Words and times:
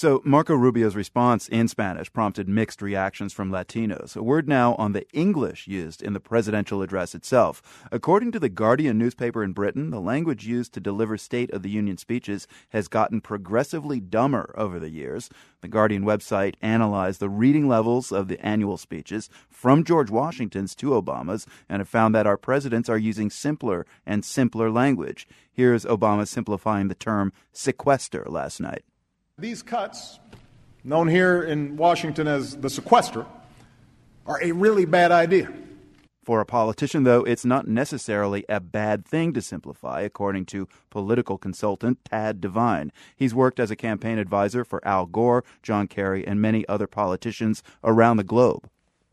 So, 0.00 0.22
Marco 0.24 0.54
Rubio's 0.54 0.94
response 0.94 1.48
in 1.48 1.66
Spanish 1.66 2.12
prompted 2.12 2.48
mixed 2.48 2.80
reactions 2.80 3.32
from 3.32 3.50
Latinos. 3.50 4.16
A 4.16 4.22
word 4.22 4.48
now 4.48 4.76
on 4.76 4.92
the 4.92 5.04
English 5.12 5.66
used 5.66 6.04
in 6.04 6.12
the 6.12 6.20
presidential 6.20 6.82
address 6.82 7.16
itself. 7.16 7.60
According 7.90 8.30
to 8.30 8.38
the 8.38 8.48
Guardian 8.48 8.96
newspaper 8.96 9.42
in 9.42 9.54
Britain, 9.54 9.90
the 9.90 10.00
language 10.00 10.46
used 10.46 10.72
to 10.74 10.80
deliver 10.80 11.18
State 11.18 11.50
of 11.50 11.64
the 11.64 11.70
Union 11.70 11.96
speeches 11.96 12.46
has 12.68 12.86
gotten 12.86 13.20
progressively 13.20 13.98
dumber 13.98 14.54
over 14.56 14.78
the 14.78 14.90
years. 14.90 15.30
The 15.62 15.66
Guardian 15.66 16.04
website 16.04 16.54
analyzed 16.62 17.18
the 17.18 17.28
reading 17.28 17.66
levels 17.66 18.12
of 18.12 18.28
the 18.28 18.40
annual 18.40 18.76
speeches 18.76 19.28
from 19.50 19.82
George 19.82 20.10
Washington's 20.10 20.76
to 20.76 20.90
Obama's 20.90 21.44
and 21.68 21.80
have 21.80 21.88
found 21.88 22.14
that 22.14 22.24
our 22.24 22.36
presidents 22.36 22.88
are 22.88 22.98
using 22.98 23.30
simpler 23.30 23.84
and 24.06 24.24
simpler 24.24 24.70
language. 24.70 25.26
Here's 25.52 25.84
Obama 25.84 26.28
simplifying 26.28 26.86
the 26.86 26.94
term 26.94 27.32
sequester 27.52 28.24
last 28.28 28.60
night. 28.60 28.84
These 29.38 29.62
cuts, 29.62 30.18
known 30.82 31.06
here 31.06 31.44
in 31.44 31.76
Washington 31.76 32.26
as 32.26 32.56
the 32.56 32.68
sequester, 32.68 33.24
are 34.26 34.42
a 34.42 34.50
really 34.50 34.84
bad 34.84 35.12
idea. 35.12 35.52
For 36.24 36.40
a 36.40 36.44
politician, 36.44 37.04
though, 37.04 37.22
it's 37.22 37.44
not 37.44 37.68
necessarily 37.68 38.44
a 38.48 38.58
bad 38.58 39.06
thing 39.06 39.32
to 39.34 39.40
simplify, 39.40 40.00
according 40.00 40.46
to 40.46 40.66
political 40.90 41.38
consultant 41.38 42.04
Tad 42.04 42.40
Devine. 42.40 42.90
He's 43.14 43.32
worked 43.32 43.60
as 43.60 43.70
a 43.70 43.76
campaign 43.76 44.18
advisor 44.18 44.64
for 44.64 44.86
Al 44.86 45.06
Gore, 45.06 45.44
John 45.62 45.86
Kerry, 45.86 46.26
and 46.26 46.42
many 46.42 46.66
other 46.66 46.88
politicians 46.88 47.62
around 47.84 48.16
the 48.16 48.24
globe 48.24 48.68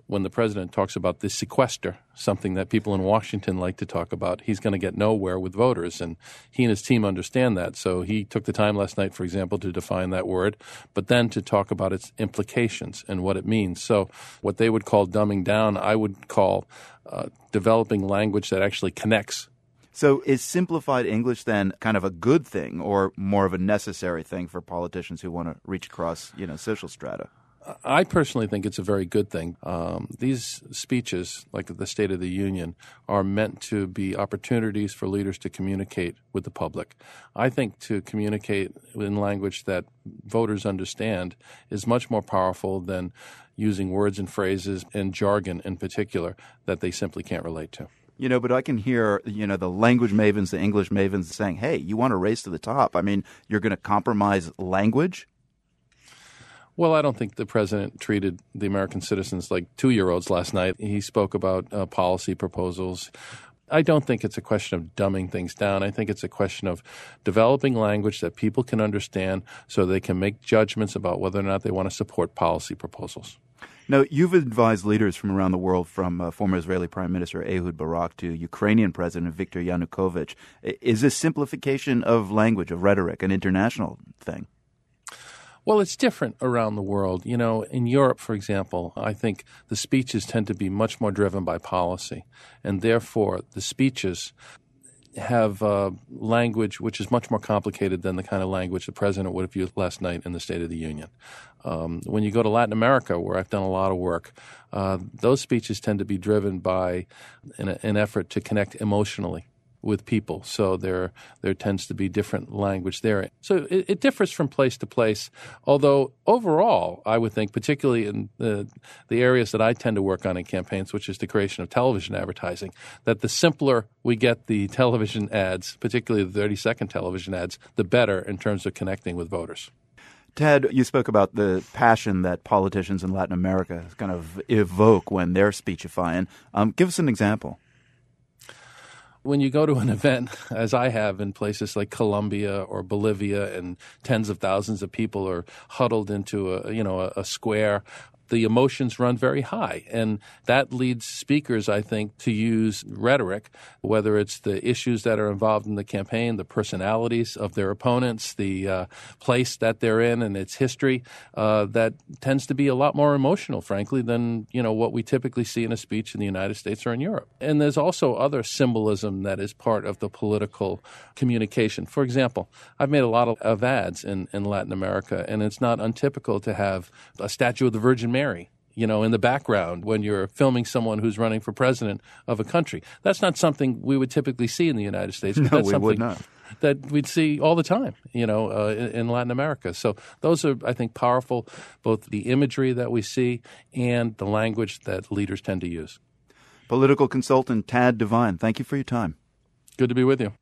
when 0.07 0.23
the 0.23 0.29
president 0.29 0.71
talks 0.71 0.95
about 0.95 1.19
the 1.19 1.29
sequester, 1.29 1.97
something 2.13 2.53
that 2.53 2.69
people 2.69 2.93
in 2.93 3.01
Washington 3.01 3.57
like 3.57 3.77
to 3.77 3.85
talk 3.85 4.13
about, 4.13 4.41
he's 4.41 4.59
going 4.59 4.73
to 4.73 4.77
get 4.79 4.95
nowhere 4.95 5.39
with 5.39 5.53
voters. 5.53 5.99
And 5.99 6.15
he 6.51 6.63
and 6.63 6.69
his 6.69 6.81
team 6.81 7.03
understand 7.03 7.57
that. 7.57 7.75
So 7.75 8.01
he 8.01 8.23
took 8.23 8.45
the 8.45 8.53
time 8.53 8.75
last 8.75 8.97
night, 8.97 9.15
for 9.15 9.23
example, 9.23 9.57
to 9.59 9.71
define 9.71 10.11
that 10.11 10.27
word, 10.27 10.57
but 10.93 11.07
then 11.07 11.29
to 11.29 11.41
talk 11.41 11.71
about 11.71 11.91
its 11.91 12.11
implications 12.19 13.03
and 13.07 13.23
what 13.23 13.37
it 13.37 13.45
means. 13.45 13.81
So 13.81 14.09
what 14.41 14.57
they 14.57 14.69
would 14.69 14.85
call 14.85 15.07
dumbing 15.07 15.43
down, 15.43 15.75
I 15.75 15.95
would 15.95 16.27
call 16.27 16.67
uh, 17.07 17.27
developing 17.51 18.07
language 18.07 18.49
that 18.51 18.61
actually 18.61 18.91
connects 18.91 19.49
so 19.95 20.21
is 20.25 20.41
simplified 20.41 21.05
English 21.05 21.45
then 21.45 21.71
kind 21.79 21.95
of 21.95 22.03
a 22.03 22.09
good 22.09 22.45
thing 22.45 22.81
or 22.81 23.13
more 23.15 23.45
of 23.45 23.53
a 23.53 23.57
necessary 23.57 24.23
thing 24.23 24.49
for 24.49 24.59
politicians 24.59 25.21
who 25.21 25.31
want 25.31 25.47
to 25.47 25.55
reach 25.65 25.87
across, 25.87 26.33
you 26.35 26.45
know, 26.45 26.57
social 26.57 26.89
strata? 26.89 27.29
I 27.83 28.03
personally 28.03 28.47
think 28.47 28.65
it's 28.65 28.79
a 28.79 28.83
very 28.83 29.05
good 29.05 29.29
thing. 29.29 29.57
Um, 29.63 30.07
these 30.19 30.61
speeches, 30.71 31.45
like 31.51 31.75
the 31.75 31.87
State 31.87 32.11
of 32.11 32.19
the 32.19 32.29
Union, 32.29 32.75
are 33.07 33.23
meant 33.23 33.61
to 33.61 33.87
be 33.87 34.15
opportunities 34.15 34.93
for 34.93 35.07
leaders 35.07 35.37
to 35.39 35.49
communicate 35.49 36.17
with 36.33 36.43
the 36.43 36.51
public. 36.51 36.95
I 37.35 37.49
think 37.49 37.79
to 37.79 38.01
communicate 38.01 38.75
in 38.93 39.17
language 39.17 39.63
that 39.65 39.85
voters 40.25 40.65
understand 40.65 41.35
is 41.69 41.87
much 41.87 42.09
more 42.09 42.21
powerful 42.21 42.79
than 42.79 43.11
using 43.55 43.89
words 43.89 44.19
and 44.19 44.29
phrases 44.29 44.85
and 44.93 45.13
jargon 45.13 45.61
in 45.65 45.77
particular 45.77 46.35
that 46.65 46.81
they 46.81 46.91
simply 46.91 47.23
can't 47.23 47.43
relate 47.43 47.71
to. 47.73 47.87
You 48.17 48.29
know, 48.29 48.39
but 48.39 48.51
I 48.51 48.61
can 48.61 48.77
hear, 48.77 49.21
you 49.25 49.45
know, 49.45 49.57
the 49.57 49.69
language 49.69 50.11
mavens, 50.11 50.51
the 50.51 50.59
English 50.59 50.89
mavens 50.89 51.25
saying, 51.25 51.57
hey, 51.57 51.75
you 51.75 51.97
want 51.97 52.11
to 52.11 52.15
race 52.15 52.43
to 52.43 52.49
the 52.49 52.59
top. 52.59 52.95
I 52.95 53.01
mean, 53.01 53.25
you're 53.49 53.59
going 53.59 53.71
to 53.71 53.77
compromise 53.77 54.51
language? 54.57 55.27
Well, 56.77 56.93
I 56.93 57.01
don't 57.01 57.15
think 57.15 57.35
the 57.35 57.45
president 57.45 58.01
treated 58.01 58.41
the 58.53 58.67
American 58.67 58.99
citizens 58.99 59.49
like 59.49 59.65
two 59.77 59.91
year 59.91 60.09
olds 60.09 60.29
last 60.29 60.53
night. 60.53 60.75
He 60.77 60.99
spoke 60.99 61.33
about 61.33 61.71
uh, 61.71 61.85
policy 61.85 62.35
proposals. 62.35 63.11
I 63.71 63.81
don't 63.81 64.05
think 64.05 64.23
it's 64.23 64.37
a 64.37 64.41
question 64.41 64.77
of 64.77 64.95
dumbing 64.95 65.31
things 65.31 65.55
down. 65.55 65.83
I 65.83 65.89
think 65.89 66.09
it's 66.09 66.23
a 66.23 66.27
question 66.27 66.67
of 66.67 66.83
developing 67.23 67.75
language 67.75 68.19
that 68.21 68.35
people 68.35 68.63
can 68.63 68.81
understand 68.81 69.43
so 69.67 69.85
they 69.85 70.01
can 70.01 70.19
make 70.19 70.41
judgments 70.41 70.95
about 70.95 71.19
whether 71.19 71.39
or 71.39 71.43
not 71.43 71.63
they 71.63 71.71
want 71.71 71.89
to 71.89 71.95
support 71.95 72.35
policy 72.35 72.75
proposals. 72.75 73.39
Now, 73.87 74.03
you've 74.09 74.33
advised 74.33 74.83
leaders 74.83 75.15
from 75.15 75.31
around 75.31 75.51
the 75.51 75.59
world, 75.59 75.87
from 75.87 76.19
uh, 76.19 76.31
former 76.31 76.57
Israeli 76.57 76.87
Prime 76.87 77.11
Minister 77.11 77.43
Ehud 77.43 77.77
Barak 77.77 78.17
to 78.17 78.33
Ukrainian 78.33 78.91
President 78.91 79.33
Viktor 79.33 79.61
Yanukovych. 79.61 80.35
Is 80.61 81.01
this 81.01 81.15
simplification 81.15 82.03
of 82.03 82.31
language, 82.31 82.71
of 82.71 82.83
rhetoric, 82.83 83.23
an 83.23 83.31
international 83.31 83.99
thing? 84.19 84.47
Well, 85.65 85.79
it's 85.79 85.95
different 85.95 86.35
around 86.43 86.75
the 86.75 86.83
world. 86.83 87.25
You 87.25 87.37
know, 87.37 87.63
in 87.63 87.87
Europe, 87.87 88.19
for 88.19 88.35
example, 88.35 88.93
I 88.95 89.13
think 89.13 89.43
the 89.67 89.75
speeches 89.75 90.23
tend 90.23 90.45
to 90.47 90.53
be 90.53 90.69
much 90.69 91.01
more 91.01 91.11
driven 91.11 91.43
by 91.43 91.57
policy, 91.57 92.23
and 92.63 92.81
therefore 92.81 93.41
the 93.53 93.61
speeches 93.61 94.31
have 95.17 95.63
uh, 95.63 95.91
language 96.11 96.79
which 96.81 96.99
is 96.99 97.09
much 97.09 97.31
more 97.31 97.39
complicated 97.39 98.01
than 98.03 98.15
the 98.15 98.21
kind 98.21 98.43
of 98.43 98.49
language 98.49 98.85
the 98.85 98.91
president 98.91 99.33
would 99.33 99.43
have 99.43 99.55
used 99.55 99.75
last 99.75 100.01
night 100.01 100.21
in 100.23 100.33
the 100.33 100.39
State 100.39 100.61
of 100.61 100.69
the 100.69 100.77
Union. 100.77 101.09
Um, 101.63 102.01
when 102.05 102.21
you 102.21 102.29
go 102.29 102.43
to 102.43 102.49
Latin 102.49 102.73
America, 102.73 103.19
where 103.19 103.37
I've 103.37 103.49
done 103.49 103.63
a 103.63 103.69
lot 103.69 103.91
of 103.91 103.97
work, 103.97 104.33
uh, 104.71 104.99
those 105.13 105.41
speeches 105.41 105.79
tend 105.79 105.97
to 105.97 106.05
be 106.05 106.19
driven 106.19 106.59
by 106.59 107.07
an, 107.57 107.69
an 107.69 107.97
effort 107.97 108.29
to 108.31 108.41
connect 108.41 108.75
emotionally 108.75 109.47
with 109.85 110.05
people. 110.05 110.43
So 110.43 110.75
there 110.75 111.11
there 111.41 111.53
tends 111.53 111.87
to 111.87 111.93
be 111.93 112.09
different 112.09 112.53
language 112.53 113.01
there. 113.01 113.29
So 113.41 113.67
it, 113.69 113.85
it, 113.87 113.99
differs 114.01 114.31
from 114.31 114.47
place 114.47 114.77
to 114.77 114.85
place. 114.85 115.29
Although 115.65 116.11
overall, 116.25 117.01
I 117.05 117.17
would 117.17 117.33
think, 117.33 117.53
particularly 117.53 118.07
in 118.07 118.29
the 118.37 118.67
the 119.07 119.21
areas 119.21 119.51
that 119.51 119.61
I 119.61 119.73
tend 119.73 119.95
to 119.95 120.01
work 120.01 120.25
on 120.25 120.37
in 120.37 120.43
campaigns, 120.43 120.91
which 120.91 121.07
is 121.07 121.17
the 121.19 121.27
creation 121.27 121.63
of 121.63 121.69
television 121.69 122.15
advertising, 122.15 122.73
that 123.03 123.21
the 123.21 123.29
simpler 123.29 123.87
we 124.03 124.15
get 124.15 124.47
the 124.47 124.67
television 124.67 125.29
ads, 125.31 125.77
particularly 125.77 126.25
the 126.25 126.39
thirty 126.39 126.55
second 126.55 126.87
television 126.87 127.33
ads, 127.33 127.59
the 127.75 127.83
better 127.83 128.19
in 128.19 128.37
terms 128.37 128.65
of 128.65 128.73
connecting 128.73 129.15
with 129.15 129.29
voters. 129.29 129.71
Ted, 130.35 130.67
you 130.71 130.83
spoke 130.83 131.07
about 131.07 131.35
the 131.35 131.63
passion 131.73 132.23
that 132.23 132.43
politicians 132.43 133.05
in 133.05 133.11
Latin 133.11 133.31
America 133.31 133.85
kind 133.95 134.11
of 134.11 134.41
evoke 134.49 135.09
when 135.09 135.31
they're 135.31 135.53
speechifying. 135.53 136.27
Um, 136.53 136.71
give 136.71 136.89
us 136.89 136.99
an 136.99 137.07
example 137.07 137.57
when 139.25 139.41
you 139.41 139.49
go 139.49 139.65
to 139.65 139.75
an 139.75 139.89
event, 139.99 140.29
as 140.51 140.73
I 140.73 140.89
have 140.89 141.19
in 141.19 141.33
places 141.33 141.75
like 141.75 141.89
Colombia 141.89 142.61
or 142.61 142.83
Bolivia, 142.83 143.57
and 143.57 143.77
tens 144.03 144.29
of 144.29 144.39
thousands 144.39 144.83
of 144.83 144.91
people 144.91 145.27
are 145.27 145.45
huddled 145.69 146.11
into 146.11 146.53
a 146.53 146.71
you 146.71 146.83
know 146.83 147.01
a, 147.01 147.13
a 147.17 147.25
square 147.25 147.83
the 148.29 148.43
emotions 148.43 148.99
run 148.99 149.17
very 149.17 149.41
high. 149.41 149.83
And 149.91 150.19
that 150.45 150.73
leads 150.73 151.05
speakers, 151.05 151.69
I 151.69 151.81
think, 151.81 152.17
to 152.19 152.31
use 152.31 152.83
rhetoric, 152.87 153.49
whether 153.81 154.17
it's 154.17 154.39
the 154.39 154.65
issues 154.67 155.03
that 155.03 155.19
are 155.19 155.29
involved 155.29 155.65
in 155.65 155.75
the 155.75 155.83
campaign, 155.83 156.37
the 156.37 156.45
personalities 156.45 157.35
of 157.35 157.53
their 157.53 157.71
opponents, 157.71 158.33
the 158.33 158.67
uh, 158.67 158.85
place 159.19 159.57
that 159.57 159.79
they're 159.79 160.01
in 160.01 160.21
and 160.21 160.35
its 160.35 160.55
history, 160.55 161.03
uh, 161.35 161.65
that 161.65 161.93
tends 162.21 162.45
to 162.47 162.53
be 162.53 162.67
a 162.67 162.75
lot 162.75 162.95
more 162.95 163.15
emotional, 163.15 163.61
frankly, 163.61 164.01
than, 164.01 164.47
you 164.51 164.61
know, 164.61 164.73
what 164.73 164.91
we 164.91 165.03
typically 165.03 165.43
see 165.43 165.63
in 165.63 165.71
a 165.71 165.77
speech 165.77 166.13
in 166.13 166.19
the 166.19 166.25
United 166.25 166.55
States 166.55 166.85
or 166.85 166.93
in 166.93 166.99
Europe. 166.99 167.27
And 167.39 167.61
there's 167.61 167.77
also 167.77 168.15
other 168.15 168.43
symbolism 168.43 169.23
that 169.23 169.39
is 169.39 169.53
part 169.53 169.85
of 169.85 169.99
the 169.99 170.09
political 170.09 170.83
communication. 171.15 171.85
For 171.85 172.03
example, 172.03 172.49
I've 172.79 172.89
made 172.89 172.99
a 173.03 173.07
lot 173.07 173.27
of, 173.27 173.41
of 173.41 173.63
ads 173.63 174.03
in, 174.03 174.27
in 174.33 174.45
Latin 174.45 174.71
America, 174.71 175.25
and 175.27 175.43
it's 175.43 175.61
not 175.61 175.79
untypical 175.79 176.39
to 176.41 176.53
have 176.53 176.91
a 177.19 177.29
statue 177.29 177.67
of 177.67 177.73
the 177.73 177.79
Virgin 177.79 178.11
Mary 178.15 178.49
you 178.75 178.85
know, 178.85 179.03
in 179.03 179.11
the 179.11 179.19
background 179.19 179.85
when 179.85 180.03
you're 180.03 180.27
filming 180.27 180.65
someone 180.65 180.99
who's 180.99 181.17
running 181.17 181.39
for 181.39 181.51
president 181.53 182.01
of 182.27 182.39
a 182.39 182.43
country. 182.43 182.83
That's 183.01 183.21
not 183.21 183.37
something 183.37 183.81
we 183.81 183.97
would 183.97 184.11
typically 184.11 184.47
see 184.47 184.69
in 184.69 184.75
the 184.75 184.83
United 184.83 185.13
States. 185.13 185.37
no, 185.37 185.47
that's 185.47 185.71
we 185.71 185.77
would 185.77 185.99
not. 185.99 186.21
That 186.59 186.91
we'd 186.91 187.07
see 187.07 187.39
all 187.39 187.55
the 187.55 187.63
time, 187.63 187.95
you 188.11 188.27
know, 188.27 188.51
uh, 188.51 188.75
in, 188.77 188.87
in, 188.89 189.07
Latin 189.07 189.31
America. 189.31 189.73
So 189.73 189.95
those 190.21 190.45
are, 190.45 190.55
I 190.63 190.73
think, 190.73 190.93
powerful, 190.93 191.47
both 191.81 192.05
the 192.05 192.29
imagery 192.29 192.71
that 192.73 192.91
we 192.91 193.01
see 193.01 193.41
and 193.73 194.15
the 194.17 194.25
language 194.25 194.81
that 194.81 195.11
leaders 195.11 195.41
tend 195.41 195.61
to 195.61 195.67
use. 195.67 195.99
Political 196.67 197.07
consultant 197.07 197.67
Tad 197.67 197.97
Devine, 197.97 198.37
thank 198.37 198.59
you 198.59 198.65
for 198.65 198.75
your 198.75 198.83
time. 198.83 199.15
Good 199.77 199.89
to 199.89 199.95
be 199.95 200.03
with 200.03 200.21
you. 200.21 200.33